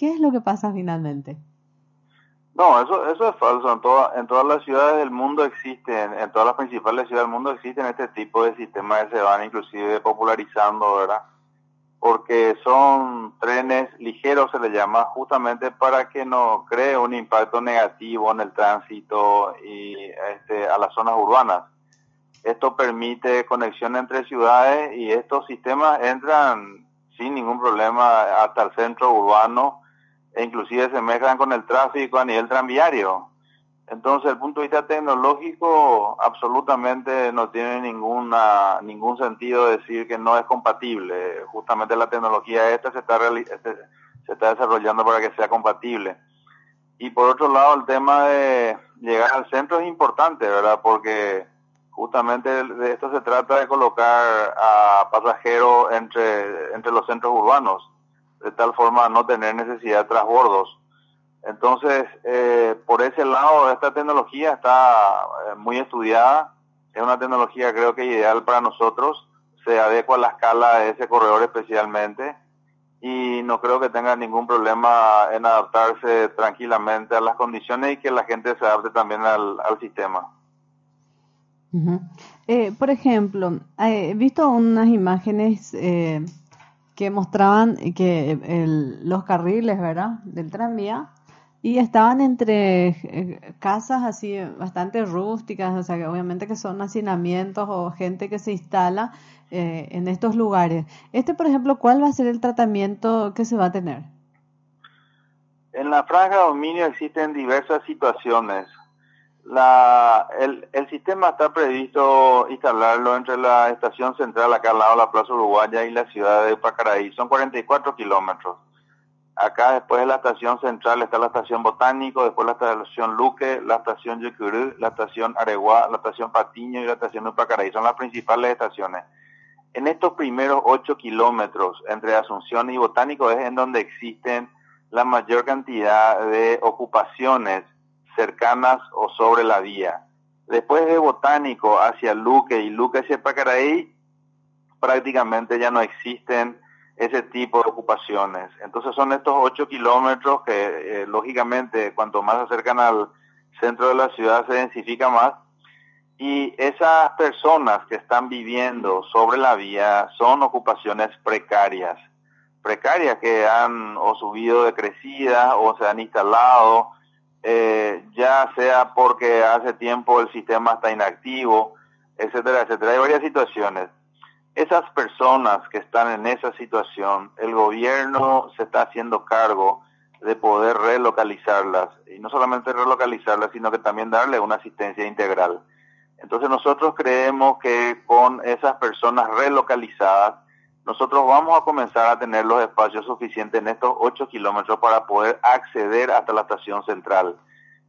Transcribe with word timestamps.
¿Qué 0.00 0.14
es 0.14 0.18
lo 0.18 0.32
que 0.32 0.40
pasa 0.40 0.72
finalmente? 0.72 1.36
No, 2.54 2.80
eso, 2.80 3.12
eso 3.12 3.28
es 3.28 3.36
falso. 3.36 3.70
En, 3.70 3.82
toda, 3.82 4.18
en 4.18 4.26
todas 4.26 4.46
las 4.46 4.64
ciudades 4.64 4.96
del 4.96 5.10
mundo 5.10 5.44
existen, 5.44 6.14
en 6.14 6.32
todas 6.32 6.46
las 6.46 6.54
principales 6.54 7.06
ciudades 7.06 7.28
del 7.28 7.34
mundo 7.34 7.50
existen 7.50 7.84
este 7.84 8.08
tipo 8.08 8.42
de 8.42 8.56
sistemas 8.56 9.04
que 9.04 9.16
se 9.18 9.22
van 9.22 9.44
inclusive 9.44 10.00
popularizando, 10.00 10.96
¿verdad? 10.96 11.20
Porque 11.98 12.56
son 12.64 13.38
trenes 13.40 13.90
ligeros, 13.98 14.50
se 14.50 14.58
les 14.58 14.72
llama, 14.72 15.04
justamente 15.04 15.70
para 15.70 16.08
que 16.08 16.24
no 16.24 16.64
cree 16.66 16.96
un 16.96 17.12
impacto 17.12 17.60
negativo 17.60 18.32
en 18.32 18.40
el 18.40 18.52
tránsito 18.52 19.54
y 19.62 19.96
este, 20.32 20.66
a 20.66 20.78
las 20.78 20.94
zonas 20.94 21.14
urbanas. 21.18 21.64
Esto 22.42 22.74
permite 22.74 23.44
conexión 23.44 23.96
entre 23.96 24.24
ciudades 24.24 24.96
y 24.96 25.12
estos 25.12 25.46
sistemas 25.46 26.00
entran 26.02 26.88
sin 27.18 27.34
ningún 27.34 27.60
problema 27.60 28.22
hasta 28.42 28.62
el 28.62 28.74
centro 28.74 29.12
urbano 29.12 29.79
e 30.34 30.44
inclusive 30.44 30.90
se 30.90 31.02
mezclan 31.02 31.36
con 31.36 31.52
el 31.52 31.64
tráfico 31.64 32.18
a 32.18 32.24
nivel 32.24 32.48
tranviario. 32.48 33.30
Entonces, 33.88 34.30
el 34.30 34.38
punto 34.38 34.60
de 34.60 34.68
vista 34.68 34.86
tecnológico, 34.86 36.16
absolutamente 36.22 37.32
no 37.32 37.50
tiene 37.50 37.80
ninguna 37.80 38.80
ningún 38.82 39.18
sentido 39.18 39.66
decir 39.66 40.06
que 40.06 40.16
no 40.16 40.38
es 40.38 40.44
compatible. 40.44 41.42
Justamente 41.46 41.96
la 41.96 42.08
tecnología 42.08 42.70
esta 42.70 42.92
se 42.92 43.00
está, 43.00 43.18
este, 43.36 43.76
se 44.26 44.32
está 44.32 44.50
desarrollando 44.50 45.04
para 45.04 45.20
que 45.20 45.34
sea 45.34 45.48
compatible. 45.48 46.16
Y 46.98 47.10
por 47.10 47.30
otro 47.30 47.48
lado, 47.48 47.74
el 47.74 47.84
tema 47.84 48.26
de 48.28 48.78
llegar 49.00 49.32
al 49.32 49.50
centro 49.50 49.80
es 49.80 49.88
importante, 49.88 50.46
¿verdad? 50.46 50.80
Porque 50.82 51.48
justamente 51.90 52.48
de 52.62 52.92
esto 52.92 53.10
se 53.10 53.20
trata 53.22 53.58
de 53.58 53.66
colocar 53.66 54.54
a 54.56 55.08
pasajeros 55.10 55.90
entre, 55.92 56.74
entre 56.74 56.92
los 56.92 57.04
centros 57.06 57.32
urbanos 57.32 57.90
de 58.42 58.50
tal 58.52 58.74
forma 58.74 59.08
no 59.08 59.26
tener 59.26 59.54
necesidad 59.54 60.02
de 60.02 60.08
transbordos. 60.08 60.78
Entonces, 61.42 62.06
eh, 62.24 62.74
por 62.86 63.02
ese 63.02 63.24
lado, 63.24 63.72
esta 63.72 63.92
tecnología 63.94 64.52
está 64.52 65.26
eh, 65.48 65.54
muy 65.56 65.78
estudiada, 65.78 66.54
es 66.92 67.02
una 67.02 67.18
tecnología 67.18 67.72
creo 67.72 67.94
que 67.94 68.04
ideal 68.04 68.42
para 68.44 68.60
nosotros, 68.60 69.26
se 69.64 69.78
adecua 69.78 70.16
a 70.16 70.20
la 70.20 70.28
escala 70.28 70.78
de 70.78 70.90
ese 70.90 71.08
corredor 71.08 71.42
especialmente 71.42 72.36
y 73.00 73.42
no 73.42 73.60
creo 73.60 73.80
que 73.80 73.88
tenga 73.88 74.14
ningún 74.16 74.46
problema 74.46 75.28
en 75.32 75.46
adaptarse 75.46 76.28
tranquilamente 76.30 77.14
a 77.14 77.20
las 77.20 77.36
condiciones 77.36 77.94
y 77.94 77.96
que 77.96 78.10
la 78.10 78.24
gente 78.24 78.56
se 78.58 78.64
adapte 78.64 78.90
también 78.90 79.22
al, 79.22 79.56
sistema. 79.80 80.28
eh, 82.46 82.72
por 82.78 82.90
ejemplo, 82.90 83.60
he 83.78 84.12
visto 84.14 84.48
unas 84.50 84.88
imágenes 84.88 85.72
eh, 85.72 86.24
que 87.00 87.10
mostraban 87.10 87.76
que 87.94 88.38
los 89.02 89.24
carriles, 89.24 89.80
¿verdad? 89.80 90.18
Del 90.24 90.50
tranvía 90.50 91.08
y 91.62 91.78
estaban 91.78 92.20
entre 92.20 92.88
eh, 92.88 93.54
casas 93.58 94.02
así 94.02 94.38
bastante 94.58 95.06
rústicas, 95.06 95.74
o 95.74 95.82
sea, 95.82 95.96
que 95.96 96.06
obviamente 96.06 96.46
que 96.46 96.56
son 96.56 96.82
hacinamientos 96.82 97.66
o 97.70 97.90
gente 97.90 98.28
que 98.28 98.38
se 98.38 98.52
instala 98.52 99.12
eh, 99.50 99.88
en 99.92 100.08
estos 100.08 100.36
lugares. 100.36 100.84
Este, 101.14 101.32
por 101.32 101.46
ejemplo, 101.46 101.78
¿cuál 101.78 102.02
va 102.02 102.08
a 102.08 102.12
ser 102.12 102.26
el 102.26 102.38
tratamiento 102.38 103.32
que 103.32 103.46
se 103.46 103.56
va 103.56 103.66
a 103.66 103.72
tener? 103.72 104.02
En 105.72 105.88
la 105.88 106.04
franja 106.04 106.36
de 106.36 106.42
dominio 106.42 106.84
existen 106.84 107.32
diversas 107.32 107.82
situaciones 107.84 108.66
la, 109.44 110.28
el, 110.38 110.68
el, 110.72 110.88
sistema 110.90 111.30
está 111.30 111.52
previsto 111.52 112.46
instalarlo 112.50 113.16
entre 113.16 113.36
la 113.36 113.70
estación 113.70 114.16
central 114.16 114.52
acá 114.52 114.70
al 114.70 114.78
lado 114.78 114.92
de 114.92 114.98
la 114.98 115.10
Plaza 115.10 115.32
Uruguaya 115.32 115.84
y 115.84 115.90
la 115.90 116.04
ciudad 116.10 116.46
de 116.46 116.56
Pacaraí. 116.56 117.12
Son 117.12 117.28
44 117.28 117.96
kilómetros. 117.96 118.56
Acá 119.36 119.72
después 119.72 120.00
de 120.00 120.06
la 120.06 120.16
estación 120.16 120.60
central 120.60 121.02
está 121.02 121.18
la 121.18 121.26
estación 121.26 121.62
Botánico, 121.62 122.24
después 122.24 122.44
la 122.44 122.52
estación 122.52 123.16
Luque, 123.16 123.60
la 123.64 123.76
estación 123.76 124.20
Yucurú, 124.20 124.74
la 124.78 124.88
estación 124.88 125.34
Areguá, 125.38 125.88
la 125.88 125.96
estación 125.96 126.30
Patiño 126.30 126.82
y 126.82 126.84
la 126.84 126.92
estación 126.92 127.24
de 127.24 127.32
Pacaraí. 127.32 127.72
Son 127.72 127.84
las 127.84 127.94
principales 127.94 128.52
estaciones. 128.52 129.02
En 129.72 129.86
estos 129.86 130.12
primeros 130.12 130.60
8 130.64 130.96
kilómetros 130.96 131.82
entre 131.88 132.14
Asunción 132.14 132.70
y 132.70 132.76
Botánico 132.76 133.30
es 133.30 133.38
en 133.38 133.54
donde 133.54 133.80
existen 133.80 134.50
la 134.90 135.04
mayor 135.04 135.44
cantidad 135.44 136.20
de 136.26 136.58
ocupaciones 136.62 137.64
cercanas 138.16 138.80
o 138.94 139.08
sobre 139.10 139.44
la 139.44 139.60
vía. 139.60 140.06
Después 140.46 140.86
de 140.86 140.98
Botánico 140.98 141.80
hacia 141.80 142.14
Luque 142.14 142.60
y 142.60 142.70
Luque 142.70 142.98
hacia 142.98 143.22
Pacaraí, 143.22 143.94
prácticamente 144.80 145.58
ya 145.58 145.70
no 145.70 145.80
existen 145.80 146.60
ese 146.96 147.22
tipo 147.22 147.62
de 147.62 147.70
ocupaciones. 147.70 148.50
Entonces 148.62 148.94
son 148.94 149.12
estos 149.12 149.34
ocho 149.36 149.68
kilómetros 149.68 150.42
que 150.42 150.52
eh, 151.02 151.06
lógicamente 151.06 151.94
cuanto 151.94 152.22
más 152.22 152.36
se 152.36 152.42
acercan 152.42 152.78
al 152.78 153.08
centro 153.60 153.88
de 153.88 153.94
la 153.94 154.08
ciudad 154.10 154.46
se 154.46 154.54
densifica 154.54 155.08
más 155.08 155.34
y 156.18 156.54
esas 156.58 157.12
personas 157.16 157.86
que 157.86 157.94
están 157.94 158.28
viviendo 158.28 159.02
sobre 159.04 159.38
la 159.38 159.54
vía 159.54 160.08
son 160.18 160.42
ocupaciones 160.42 161.08
precarias, 161.24 161.96
precarias 162.62 163.16
que 163.18 163.46
han 163.48 163.96
o 163.96 164.14
subido 164.16 164.64
de 164.64 164.74
crecida 164.74 165.56
o 165.56 165.74
se 165.78 165.86
han 165.86 165.98
instalado 165.98 166.90
eh, 167.42 168.04
ya 168.16 168.52
sea 168.54 168.92
porque 168.94 169.42
hace 169.42 169.72
tiempo 169.74 170.20
el 170.20 170.30
sistema 170.32 170.72
está 170.74 170.90
inactivo, 170.90 171.74
etcétera, 172.18 172.62
etcétera. 172.62 172.92
Hay 172.92 172.98
varias 172.98 173.22
situaciones. 173.22 173.88
Esas 174.54 174.88
personas 174.90 175.66
que 175.68 175.78
están 175.78 176.10
en 176.12 176.26
esa 176.26 176.52
situación, 176.54 177.30
el 177.38 177.54
gobierno 177.54 178.50
se 178.56 178.64
está 178.64 178.82
haciendo 178.82 179.24
cargo 179.24 179.82
de 180.20 180.36
poder 180.36 180.76
relocalizarlas, 180.76 181.88
y 182.06 182.18
no 182.18 182.28
solamente 182.28 182.72
relocalizarlas, 182.72 183.50
sino 183.52 183.70
que 183.70 183.78
también 183.78 184.10
darle 184.10 184.38
una 184.38 184.56
asistencia 184.56 185.06
integral. 185.06 185.60
Entonces 186.18 186.50
nosotros 186.50 186.94
creemos 186.94 187.58
que 187.58 188.02
con 188.04 188.44
esas 188.44 188.74
personas 188.76 189.30
relocalizadas, 189.30 190.34
nosotros 190.86 191.26
vamos 191.26 191.58
a 191.58 191.62
comenzar 191.62 192.06
a 192.06 192.18
tener 192.18 192.44
los 192.44 192.62
espacios 192.62 193.04
suficientes 193.04 193.60
en 193.60 193.68
estos 193.68 193.94
8 193.98 194.28
kilómetros 194.28 194.78
para 194.78 195.06
poder 195.06 195.38
acceder 195.42 196.10
hasta 196.10 196.32
la 196.32 196.42
estación 196.42 196.82
central. 196.84 197.36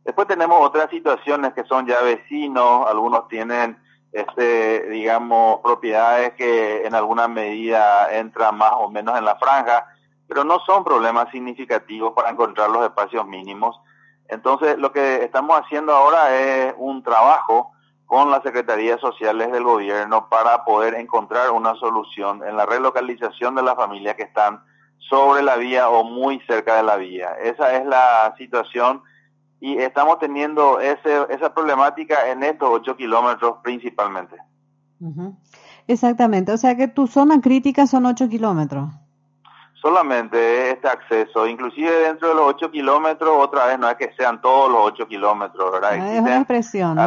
Después 0.03 0.27
tenemos 0.27 0.57
otras 0.61 0.89
situaciones 0.89 1.53
que 1.53 1.63
son 1.63 1.85
ya 1.85 2.01
vecinos, 2.01 2.87
algunos 2.87 3.27
tienen, 3.27 3.77
este, 4.11 4.89
digamos, 4.89 5.59
propiedades 5.61 6.33
que 6.33 6.85
en 6.85 6.95
alguna 6.95 7.27
medida 7.27 8.13
entran 8.13 8.57
más 8.57 8.73
o 8.77 8.89
menos 8.89 9.17
en 9.17 9.25
la 9.25 9.35
franja, 9.35 9.87
pero 10.27 10.43
no 10.43 10.59
son 10.59 10.83
problemas 10.83 11.29
significativos 11.31 12.13
para 12.13 12.29
encontrar 12.29 12.69
los 12.69 12.83
espacios 12.83 13.25
mínimos. 13.27 13.79
Entonces, 14.27 14.77
lo 14.77 14.91
que 14.91 15.23
estamos 15.23 15.59
haciendo 15.59 15.93
ahora 15.93 16.35
es 16.35 16.73
un 16.77 17.03
trabajo 17.03 17.71
con 18.11 18.29
las 18.29 18.43
secretarías 18.43 18.99
sociales 18.99 19.53
del 19.53 19.63
gobierno 19.63 20.27
para 20.27 20.65
poder 20.65 20.95
encontrar 20.95 21.49
una 21.51 21.75
solución 21.75 22.43
en 22.45 22.57
la 22.57 22.65
relocalización 22.65 23.55
de 23.55 23.63
las 23.63 23.75
familias 23.75 24.15
que 24.15 24.23
están 24.23 24.61
sobre 24.97 25.41
la 25.41 25.55
vía 25.55 25.87
o 25.87 26.03
muy 26.03 26.41
cerca 26.41 26.75
de 26.75 26.83
la 26.83 26.97
vía. 26.97 27.29
Esa 27.41 27.73
es 27.77 27.85
la 27.85 28.35
situación 28.37 29.01
y 29.61 29.77
estamos 29.77 30.19
teniendo 30.19 30.81
ese, 30.81 31.25
esa 31.29 31.53
problemática 31.53 32.27
en 32.27 32.43
estos 32.43 32.67
ocho 32.69 32.97
kilómetros 32.97 33.59
principalmente. 33.63 34.35
Exactamente, 35.87 36.51
o 36.51 36.57
sea 36.57 36.75
que 36.75 36.89
tu 36.89 37.07
zona 37.07 37.39
crítica 37.39 37.87
son 37.87 38.07
ocho 38.07 38.27
kilómetros. 38.27 38.89
Solamente 39.75 40.71
este 40.71 40.89
acceso, 40.89 41.47
inclusive 41.47 41.89
dentro 41.89 42.27
de 42.27 42.35
los 42.35 42.43
ocho 42.43 42.69
kilómetros, 42.71 43.31
otra 43.37 43.67
vez 43.67 43.79
no 43.79 43.89
es 43.89 43.95
que 43.95 44.11
sean 44.17 44.41
todos 44.41 44.69
los 44.69 44.81
ocho 44.83 45.07
kilómetros, 45.07 45.71
¿verdad? 45.71 45.95
es 46.13 46.21
una 46.21 46.39
expresión. 46.39 46.99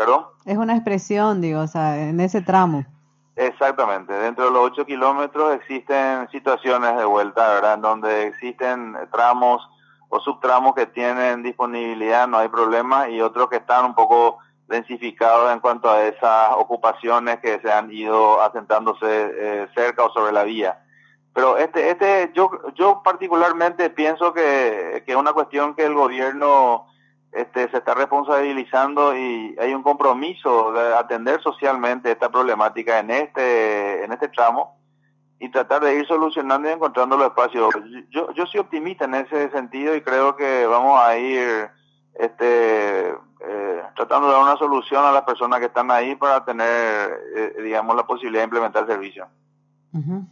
¿Perdón? 0.00 0.24
Es 0.46 0.56
una 0.56 0.72
expresión, 0.76 1.42
digo, 1.42 1.60
o 1.60 1.66
sea, 1.66 2.08
en 2.08 2.20
ese 2.20 2.40
tramo. 2.40 2.86
Exactamente, 3.36 4.14
dentro 4.14 4.46
de 4.46 4.50
los 4.50 4.70
8 4.70 4.86
kilómetros 4.86 5.54
existen 5.56 6.26
situaciones 6.30 6.96
de 6.96 7.04
vuelta, 7.04 7.46
¿verdad? 7.52 7.74
En 7.74 7.82
donde 7.82 8.26
existen 8.28 8.96
tramos 9.12 9.60
o 10.08 10.18
subtramos 10.20 10.74
que 10.74 10.86
tienen 10.86 11.42
disponibilidad, 11.42 12.26
no 12.26 12.38
hay 12.38 12.48
problema, 12.48 13.10
y 13.10 13.20
otros 13.20 13.50
que 13.50 13.56
están 13.56 13.84
un 13.84 13.94
poco 13.94 14.38
densificados 14.68 15.52
en 15.52 15.60
cuanto 15.60 15.90
a 15.90 16.02
esas 16.04 16.52
ocupaciones 16.56 17.38
que 17.40 17.60
se 17.60 17.70
han 17.70 17.92
ido 17.92 18.40
asentándose 18.40 19.04
eh, 19.04 19.68
cerca 19.74 20.04
o 20.04 20.12
sobre 20.14 20.32
la 20.32 20.44
vía. 20.44 20.82
Pero 21.34 21.58
este, 21.58 21.90
este, 21.90 22.32
yo, 22.34 22.50
yo 22.74 23.02
particularmente 23.04 23.90
pienso 23.90 24.32
que, 24.32 25.02
que 25.04 25.12
es 25.12 25.18
una 25.18 25.34
cuestión 25.34 25.74
que 25.74 25.84
el 25.84 25.92
gobierno 25.92 26.86
este, 27.32 27.70
se 27.70 27.76
está 27.76 27.94
responsabilizando 27.94 29.16
y 29.16 29.56
hay 29.58 29.72
un 29.72 29.82
compromiso 29.82 30.72
de 30.72 30.94
atender 30.94 31.40
socialmente 31.42 32.10
esta 32.10 32.30
problemática 32.30 32.98
en 32.98 33.10
este, 33.10 34.04
en 34.04 34.12
este 34.12 34.28
tramo 34.28 34.76
y 35.38 35.48
tratar 35.50 35.82
de 35.82 35.94
ir 35.94 36.06
solucionando 36.06 36.68
y 36.68 36.72
encontrando 36.72 37.16
los 37.16 37.28
espacios. 37.28 37.72
Yo, 38.10 38.32
yo 38.32 38.46
soy 38.46 38.60
optimista 38.60 39.04
en 39.04 39.14
ese 39.14 39.50
sentido 39.50 39.94
y 39.94 40.02
creo 40.02 40.36
que 40.36 40.66
vamos 40.66 41.00
a 41.00 41.16
ir 41.16 41.70
este, 42.14 43.08
eh, 43.08 43.82
tratando 43.96 44.28
de 44.28 44.34
dar 44.34 44.42
una 44.42 44.56
solución 44.56 45.04
a 45.04 45.12
las 45.12 45.22
personas 45.22 45.60
que 45.60 45.66
están 45.66 45.90
ahí 45.90 46.14
para 46.16 46.44
tener, 46.44 47.10
eh, 47.34 47.54
digamos, 47.62 47.96
la 47.96 48.06
posibilidad 48.06 48.42
de 48.42 48.44
implementar 48.44 48.82
el 48.82 48.90
servicio. 48.90 49.26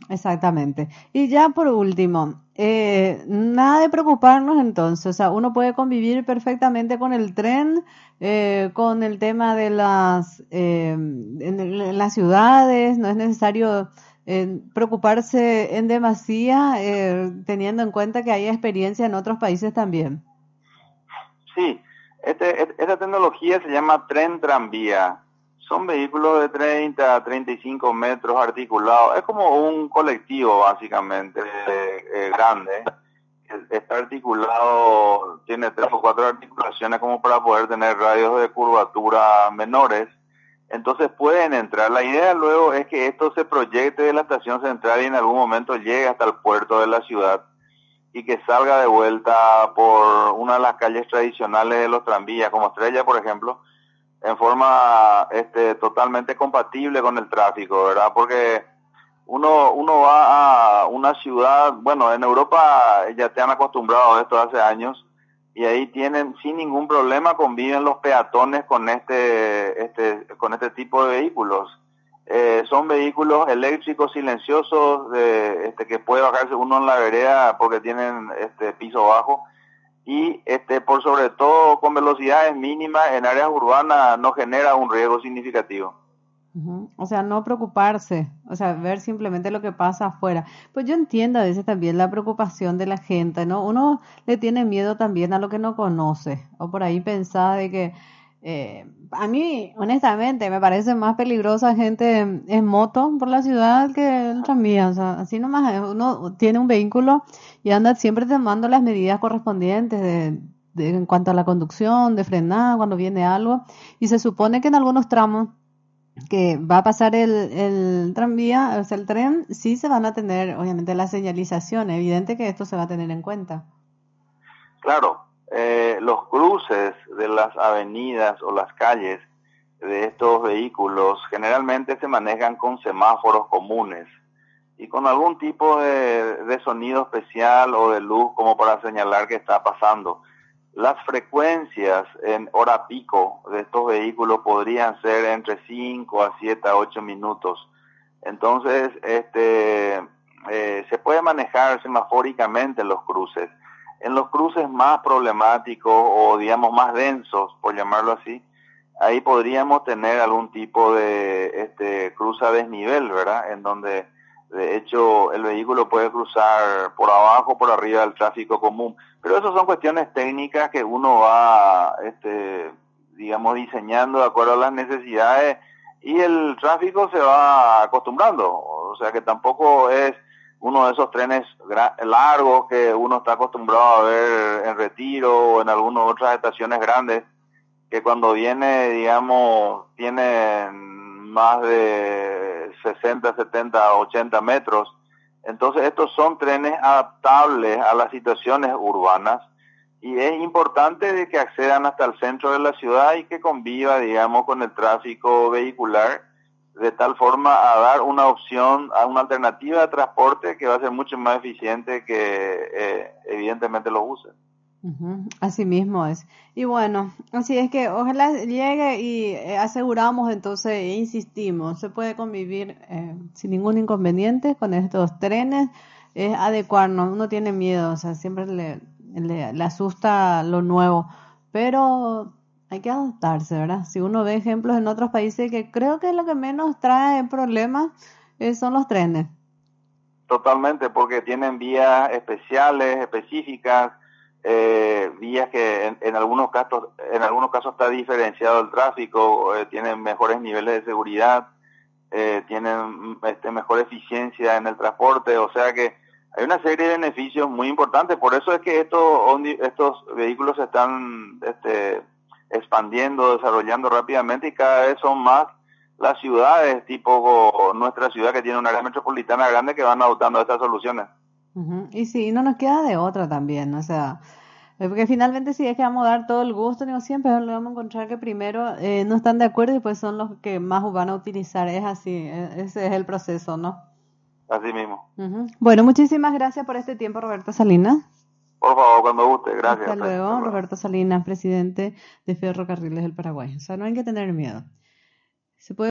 Exactamente. 0.08 0.88
Y 1.12 1.28
ya 1.28 1.48
por 1.50 1.68
último, 1.68 2.40
eh, 2.54 3.24
nada 3.26 3.80
de 3.80 3.88
preocuparnos 3.88 4.58
entonces, 4.60 5.06
o 5.06 5.12
sea, 5.12 5.30
uno 5.30 5.52
puede 5.52 5.74
convivir 5.74 6.24
perfectamente 6.24 6.98
con 6.98 7.12
el 7.12 7.34
tren, 7.34 7.84
eh, 8.20 8.70
con 8.72 9.02
el 9.02 9.18
tema 9.18 9.56
de 9.56 9.70
las, 9.70 10.44
eh, 10.50 10.96
las 10.98 12.14
ciudades, 12.14 12.98
no 12.98 13.08
es 13.08 13.16
necesario 13.16 13.90
preocuparse 14.74 15.78
en 15.78 15.88
demasía, 15.88 16.74
teniendo 17.46 17.82
en 17.82 17.90
cuenta 17.90 18.22
que 18.22 18.30
hay 18.30 18.46
experiencia 18.46 19.06
en 19.06 19.14
otros 19.14 19.38
países 19.38 19.72
también. 19.72 20.22
Sí, 21.54 21.80
este, 22.22 22.60
esta 22.76 22.98
tecnología 22.98 23.58
se 23.62 23.70
llama 23.70 24.06
tren 24.06 24.38
tranvía 24.38 25.22
son 25.68 25.86
vehículos 25.86 26.40
de 26.40 26.48
30 26.48 27.16
a 27.16 27.22
35 27.22 27.92
metros 27.92 28.36
articulados. 28.36 29.18
Es 29.18 29.22
como 29.22 29.68
un 29.68 29.88
colectivo, 29.88 30.60
básicamente, 30.60 31.40
eh, 31.40 32.04
eh, 32.14 32.30
grande. 32.34 32.84
Está 33.70 33.98
articulado, 33.98 35.40
tiene 35.46 35.70
tres 35.70 35.88
o 35.90 36.00
cuatro 36.00 36.26
articulaciones 36.26 36.98
como 36.98 37.20
para 37.20 37.42
poder 37.42 37.66
tener 37.66 37.96
radios 37.96 38.40
de 38.40 38.50
curvatura 38.50 39.50
menores. 39.52 40.08
Entonces 40.70 41.08
pueden 41.16 41.54
entrar. 41.54 41.90
La 41.90 42.02
idea 42.02 42.34
luego 42.34 42.74
es 42.74 42.86
que 42.86 43.06
esto 43.06 43.32
se 43.34 43.44
proyecte 43.44 44.02
de 44.02 44.12
la 44.12 44.22
estación 44.22 44.60
central 44.60 45.02
y 45.02 45.06
en 45.06 45.14
algún 45.14 45.36
momento 45.36 45.76
llegue 45.76 46.08
hasta 46.08 46.26
el 46.26 46.34
puerto 46.36 46.80
de 46.80 46.88
la 46.88 47.00
ciudad 47.02 47.44
y 48.12 48.24
que 48.24 48.40
salga 48.46 48.80
de 48.80 48.86
vuelta 48.86 49.72
por 49.74 50.32
una 50.32 50.54
de 50.54 50.60
las 50.60 50.74
calles 50.76 51.06
tradicionales 51.08 51.80
de 51.80 51.88
los 51.88 52.04
tranvías, 52.04 52.50
como 52.50 52.68
Estrella, 52.68 53.04
por 53.04 53.18
ejemplo, 53.18 53.60
en 54.22 54.36
forma 54.36 55.28
este, 55.30 55.74
totalmente 55.76 56.36
compatible 56.36 57.00
con 57.00 57.18
el 57.18 57.28
tráfico, 57.28 57.84
¿verdad? 57.84 58.12
Porque 58.14 58.64
uno, 59.26 59.72
uno 59.72 60.00
va 60.00 60.82
a 60.82 60.86
una 60.86 61.14
ciudad, 61.14 61.74
bueno, 61.74 62.12
en 62.12 62.22
Europa 62.22 63.04
ya 63.16 63.28
te 63.28 63.40
han 63.40 63.50
acostumbrado 63.50 64.14
a 64.14 64.22
esto 64.22 64.38
hace 64.38 64.60
años 64.60 65.04
y 65.54 65.64
ahí 65.64 65.86
tienen 65.88 66.34
sin 66.42 66.56
ningún 66.56 66.88
problema 66.88 67.34
conviven 67.34 67.84
los 67.84 67.96
peatones 67.96 68.64
con 68.64 68.88
este, 68.88 69.84
este, 69.84 70.26
con 70.36 70.54
este 70.54 70.70
tipo 70.70 71.04
de 71.04 71.18
vehículos. 71.18 71.68
Eh, 72.26 72.62
son 72.68 72.88
vehículos 72.88 73.48
eléctricos 73.48 74.12
silenciosos 74.12 75.10
de, 75.10 75.68
este, 75.68 75.86
que 75.86 75.98
puede 75.98 76.22
bajarse 76.22 76.54
uno 76.54 76.78
en 76.78 76.86
la 76.86 76.96
vereda 76.96 77.58
porque 77.58 77.80
tienen 77.80 78.28
este 78.38 78.72
piso 78.74 79.06
bajo 79.06 79.44
y 80.08 80.40
este 80.46 80.80
por 80.80 81.02
sobre 81.02 81.28
todo 81.28 81.80
con 81.80 81.92
velocidades 81.92 82.56
mínimas 82.56 83.02
en 83.12 83.26
áreas 83.26 83.50
urbanas 83.50 84.18
no 84.18 84.32
genera 84.32 84.74
un 84.74 84.90
riesgo 84.90 85.20
significativo. 85.20 85.94
O 86.96 87.04
sea, 87.06 87.22
no 87.22 87.44
preocuparse, 87.44 88.26
o 88.48 88.56
sea, 88.56 88.72
ver 88.72 89.00
simplemente 89.00 89.50
lo 89.50 89.60
que 89.60 89.70
pasa 89.70 90.06
afuera. 90.06 90.46
Pues 90.72 90.86
yo 90.86 90.94
entiendo 90.94 91.38
a 91.38 91.42
veces 91.42 91.64
también 91.64 91.98
la 91.98 92.10
preocupación 92.10 92.78
de 92.78 92.86
la 92.86 92.96
gente, 92.96 93.44
¿no? 93.44 93.64
Uno 93.64 94.00
le 94.26 94.38
tiene 94.38 94.64
miedo 94.64 94.96
también 94.96 95.34
a 95.34 95.38
lo 95.38 95.50
que 95.50 95.58
no 95.58 95.76
conoce, 95.76 96.42
o 96.56 96.70
por 96.70 96.82
ahí 96.82 97.00
pensaba 97.00 97.56
de 97.56 97.70
que 97.70 97.94
eh, 98.42 98.86
a 99.10 99.26
mí, 99.26 99.72
honestamente, 99.76 100.50
me 100.50 100.60
parece 100.60 100.94
más 100.94 101.16
peligrosa 101.16 101.74
gente 101.74 102.20
en, 102.20 102.64
moto 102.64 103.10
por 103.18 103.28
la 103.28 103.42
ciudad 103.42 103.92
que 103.92 104.30
el 104.30 104.42
tranvía. 104.42 104.88
O 104.88 104.94
sea, 104.94 105.20
así 105.20 105.38
nomás 105.38 105.72
eh, 105.74 105.80
uno 105.80 106.34
tiene 106.36 106.58
un 106.58 106.68
vehículo 106.68 107.24
y 107.62 107.70
anda 107.70 107.94
siempre 107.94 108.26
tomando 108.26 108.68
las 108.68 108.82
medidas 108.82 109.18
correspondientes 109.18 110.00
de, 110.00 110.88
en 110.88 111.06
cuanto 111.06 111.30
a 111.30 111.34
la 111.34 111.44
conducción, 111.44 112.14
de 112.16 112.24
frenar 112.24 112.76
cuando 112.76 112.96
viene 112.96 113.24
algo. 113.24 113.64
Y 113.98 114.08
se 114.08 114.18
supone 114.18 114.60
que 114.60 114.68
en 114.68 114.76
algunos 114.76 115.08
tramos 115.08 115.48
que 116.30 116.56
va 116.58 116.78
a 116.78 116.82
pasar 116.82 117.14
el, 117.14 117.30
el 117.30 118.12
tranvía, 118.14 118.78
o 118.80 118.84
sea, 118.84 118.98
el 118.98 119.06
tren, 119.06 119.46
sí 119.50 119.76
se 119.76 119.88
van 119.88 120.04
a 120.04 120.14
tener, 120.14 120.56
obviamente, 120.56 120.94
la 120.94 121.06
señalización. 121.06 121.90
Evidente 121.90 122.36
que 122.36 122.48
esto 122.48 122.64
se 122.64 122.76
va 122.76 122.82
a 122.82 122.88
tener 122.88 123.10
en 123.10 123.22
cuenta. 123.22 123.64
Claro, 124.80 125.27
eh, 125.50 125.98
los 126.00 126.26
cruces 126.28 126.94
de 127.16 127.28
las 127.28 127.56
avenidas 127.56 128.42
o 128.42 128.52
las 128.52 128.72
calles 128.74 129.20
de 129.80 130.04
estos 130.04 130.42
vehículos 130.42 131.20
generalmente 131.30 131.98
se 131.98 132.08
manejan 132.08 132.56
con 132.56 132.78
semáforos 132.80 133.46
comunes 133.46 134.06
y 134.76 134.88
con 134.88 135.06
algún 135.06 135.38
tipo 135.38 135.80
de, 135.80 136.60
sonido 136.64 137.02
especial 137.02 137.74
o 137.74 137.90
de 137.90 138.00
luz 138.00 138.32
como 138.34 138.56
para 138.56 138.80
señalar 138.80 139.26
que 139.26 139.36
está 139.36 139.62
pasando. 139.62 140.22
Las 140.74 141.02
frecuencias 141.04 142.04
en 142.22 142.48
hora 142.52 142.86
pico 142.86 143.42
de 143.50 143.60
estos 143.60 143.86
vehículos 143.86 144.40
podrían 144.40 145.00
ser 145.02 145.24
entre 145.24 145.58
5 145.66 146.22
a 146.22 146.36
7 146.38 146.68
a 146.68 146.76
8 146.76 147.02
minutos. 147.02 147.68
Entonces, 148.22 148.90
este, 149.02 150.00
eh, 150.50 150.86
se 150.88 150.98
puede 150.98 151.22
manejar 151.22 151.82
semafóricamente 151.82 152.84
los 152.84 153.02
cruces 153.02 153.48
en 154.00 154.14
los 154.14 154.28
cruces 154.30 154.68
más 154.68 155.00
problemáticos 155.00 155.92
o 155.92 156.38
digamos 156.38 156.72
más 156.72 156.94
densos, 156.94 157.54
por 157.60 157.74
llamarlo 157.74 158.12
así, 158.12 158.42
ahí 159.00 159.20
podríamos 159.20 159.84
tener 159.84 160.20
algún 160.20 160.50
tipo 160.50 160.94
de 160.94 161.62
este, 161.62 162.14
cruza 162.14 162.50
desnivel, 162.52 163.10
¿verdad? 163.10 163.52
En 163.52 163.62
donde 163.62 164.06
de 164.50 164.76
hecho 164.76 165.32
el 165.32 165.42
vehículo 165.42 165.88
puede 165.88 166.10
cruzar 166.10 166.94
por 166.96 167.10
abajo, 167.10 167.52
o 167.52 167.58
por 167.58 167.70
arriba 167.70 168.00
del 168.00 168.14
tráfico 168.14 168.60
común. 168.60 168.96
Pero 169.22 169.38
eso 169.38 169.54
son 169.54 169.66
cuestiones 169.66 170.12
técnicas 170.12 170.70
que 170.70 170.82
uno 170.82 171.20
va, 171.20 171.96
este, 172.04 172.72
digamos, 173.12 173.54
diseñando 173.56 174.20
de 174.20 174.26
acuerdo 174.26 174.54
a 174.54 174.56
las 174.56 174.72
necesidades 174.72 175.58
y 176.00 176.18
el 176.20 176.56
tráfico 176.60 177.10
se 177.10 177.18
va 177.18 177.82
acostumbrando. 177.82 178.48
O 178.48 178.96
sea 178.96 179.12
que 179.12 179.20
tampoco 179.20 179.90
es 179.90 180.14
uno 180.60 180.86
de 180.86 180.92
esos 180.92 181.10
trenes 181.10 181.46
largos 182.02 182.66
que 182.68 182.92
uno 182.92 183.18
está 183.18 183.32
acostumbrado 183.32 183.96
a 183.96 184.02
ver 184.02 184.66
en 184.66 184.76
retiro 184.76 185.54
o 185.54 185.62
en 185.62 185.68
algunas 185.68 186.04
otras 186.04 186.34
estaciones 186.34 186.80
grandes, 186.80 187.22
que 187.90 188.02
cuando 188.02 188.32
viene, 188.32 188.90
digamos, 188.90 189.86
tienen 189.96 191.30
más 191.30 191.62
de 191.62 192.72
60, 192.82 193.36
70, 193.36 193.94
80 193.94 194.40
metros. 194.40 194.94
Entonces 195.44 195.84
estos 195.84 196.12
son 196.14 196.36
trenes 196.38 196.74
adaptables 196.82 197.78
a 197.80 197.94
las 197.94 198.10
situaciones 198.10 198.72
urbanas 198.76 199.40
y 200.00 200.18
es 200.18 200.40
importante 200.40 201.12
de 201.12 201.28
que 201.28 201.38
accedan 201.38 201.86
hasta 201.86 202.04
el 202.04 202.18
centro 202.18 202.52
de 202.52 202.58
la 202.58 202.72
ciudad 202.74 203.14
y 203.14 203.24
que 203.24 203.40
conviva, 203.40 203.98
digamos, 203.98 204.44
con 204.44 204.62
el 204.62 204.72
tráfico 204.72 205.50
vehicular 205.50 206.27
de 206.80 206.92
tal 206.92 207.16
forma 207.16 207.50
a 207.50 207.80
dar 207.80 208.02
una 208.02 208.26
opción, 208.26 208.90
a 208.94 209.06
una 209.06 209.20
alternativa 209.20 209.80
de 209.80 209.88
transporte 209.88 210.56
que 210.56 210.66
va 210.66 210.76
a 210.76 210.80
ser 210.80 210.90
mucho 210.90 211.18
más 211.18 211.38
eficiente 211.38 212.04
que 212.04 212.70
eh, 212.74 213.12
evidentemente 213.26 213.90
lo 213.90 214.02
usen. 214.04 214.32
Así 215.40 215.64
mismo 215.64 216.06
es. 216.06 216.26
Y 216.54 216.64
bueno, 216.64 217.12
así 217.32 217.58
es 217.58 217.68
que 217.70 217.88
ojalá 217.88 218.32
llegue 218.32 219.00
y 219.00 219.24
eh, 219.32 219.58
aseguramos 219.58 220.32
entonces, 220.32 220.72
e 220.72 220.94
insistimos, 220.94 221.80
se 221.80 221.90
puede 221.90 222.14
convivir 222.14 222.78
eh, 222.88 223.16
sin 223.34 223.50
ningún 223.50 223.76
inconveniente 223.76 224.54
con 224.54 224.74
estos 224.74 225.18
trenes, 225.18 225.68
es 226.14 226.34
adecuarnos, 226.36 227.12
uno 227.12 227.28
tiene 227.28 227.52
miedo, 227.52 227.92
o 227.92 227.96
sea, 227.96 228.14
siempre 228.14 228.46
le, 228.46 228.80
le, 229.14 229.52
le 229.52 229.64
asusta 229.64 230.42
lo 230.44 230.62
nuevo, 230.62 231.08
pero 231.50 232.32
hay 232.70 232.80
que 232.80 232.90
adaptarse, 232.90 233.58
¿verdad? 233.58 233.84
Si 233.84 234.00
uno 234.00 234.24
ve 234.24 234.34
ejemplos 234.34 234.76
en 234.76 234.88
otros 234.88 235.10
países 235.10 235.50
que 235.50 235.70
creo 235.70 235.98
que 236.00 236.12
lo 236.12 236.24
que 236.24 236.34
menos 236.34 236.78
trae 236.80 237.24
problemas 237.24 237.88
eh, 238.38 238.54
son 238.54 238.74
los 238.74 238.86
trenes. 238.86 239.26
Totalmente, 240.26 240.90
porque 240.90 241.22
tienen 241.22 241.58
vías 241.58 242.10
especiales, 242.12 242.98
específicas, 242.98 243.92
eh, 244.44 245.10
vías 245.18 245.48
que 245.48 245.96
en, 246.00 246.16
algunos 246.16 246.50
casos 246.50 246.88
en 247.10 247.22
algunos 247.22 247.50
casos 247.50 247.72
está 247.72 247.88
diferenciado 247.88 248.60
el 248.60 248.70
tráfico, 248.70 249.56
eh, 249.56 249.66
tienen 249.66 250.02
mejores 250.02 250.40
niveles 250.40 250.74
de 250.74 250.84
seguridad, 250.84 251.48
tienen 252.46 253.18
este, 253.22 253.50
mejor 253.50 253.80
eficiencia 253.80 254.56
en 254.56 254.66
el 254.66 254.78
transporte, 254.78 255.36
o 255.36 255.52
sea 255.52 255.74
que 255.74 255.94
hay 256.36 256.44
una 256.44 256.60
serie 256.62 256.88
de 256.88 256.96
beneficios 256.96 257.50
muy 257.50 257.68
importantes, 257.68 258.16
por 258.16 258.32
eso 258.32 258.52
es 258.52 258.60
que 258.60 258.80
estos 258.80 259.40
estos 259.60 260.04
vehículos 260.16 260.58
están 260.58 261.38
este, 261.42 262.02
expandiendo, 262.50 263.36
desarrollando 263.36 263.88
rápidamente 263.90 264.48
y 264.48 264.54
cada 264.54 264.86
vez 264.86 264.98
son 265.00 265.18
más 265.22 265.46
las 265.98 266.18
ciudades 266.20 266.84
tipo 266.86 267.72
nuestra 267.74 268.10
ciudad 268.10 268.32
que 268.32 268.42
tiene 268.42 268.58
una 268.58 268.70
área 268.70 268.82
metropolitana 268.82 269.48
grande 269.48 269.74
que 269.74 269.82
van 269.82 270.00
adoptando 270.00 270.40
estas 270.40 270.58
soluciones. 270.58 271.06
Y 271.90 272.06
sí, 272.06 272.30
no 272.30 272.42
nos 272.42 272.56
queda 272.56 272.82
de 272.82 272.96
otra 272.96 273.28
también, 273.28 273.74
o 273.74 273.82
sea, 273.82 274.20
porque 274.78 275.08
finalmente 275.08 275.54
si 275.54 275.66
es 275.66 275.76
que 275.76 275.82
vamos 275.82 276.06
a 276.06 276.10
dar 276.10 276.26
todo 276.28 276.42
el 276.42 276.52
gusto, 276.52 276.86
digo, 276.86 277.00
siempre 277.00 277.32
le 277.40 277.52
vamos 277.52 277.70
a 277.70 277.72
encontrar 277.72 278.06
que 278.06 278.16
primero 278.16 278.76
eh, 278.78 279.04
no 279.04 279.16
están 279.16 279.38
de 279.38 279.46
acuerdo 279.46 279.74
y 279.74 279.80
pues 279.80 279.98
son 279.98 280.18
los 280.18 280.36
que 280.40 280.60
más 280.60 280.84
van 280.92 281.08
a 281.08 281.16
utilizar, 281.16 281.66
es 281.66 281.84
así, 281.84 282.10
e, 282.10 282.62
ese 282.62 282.86
es 282.86 282.92
el 282.92 283.04
proceso, 283.04 283.56
¿no? 283.56 283.76
Así 284.48 284.72
mismo. 284.72 285.10
Bueno, 285.58 285.82
muchísimas 285.82 286.32
gracias 286.32 286.64
por 286.64 286.76
este 286.76 286.94
tiempo, 286.94 287.20
Roberto 287.20 287.52
Salinas. 287.52 287.98
Por 288.58 288.74
favor, 288.74 289.02
cuando 289.02 289.26
guste, 289.26 289.54
gracias. 289.56 289.88
Hasta 289.88 290.04
luego, 290.04 290.40
Roberto 290.40 290.76
Salinas, 290.76 291.24
presidente 291.24 291.94
de 292.26 292.34
Ferrocarriles 292.34 293.02
del 293.02 293.14
Paraguay. 293.14 293.54
O 293.56 293.60
sea, 293.60 293.76
no 293.76 293.84
hay 293.84 293.94
que 293.94 294.04
tener 294.04 294.32
miedo. 294.32 294.64
Se 295.58 295.74
puede 295.74 295.86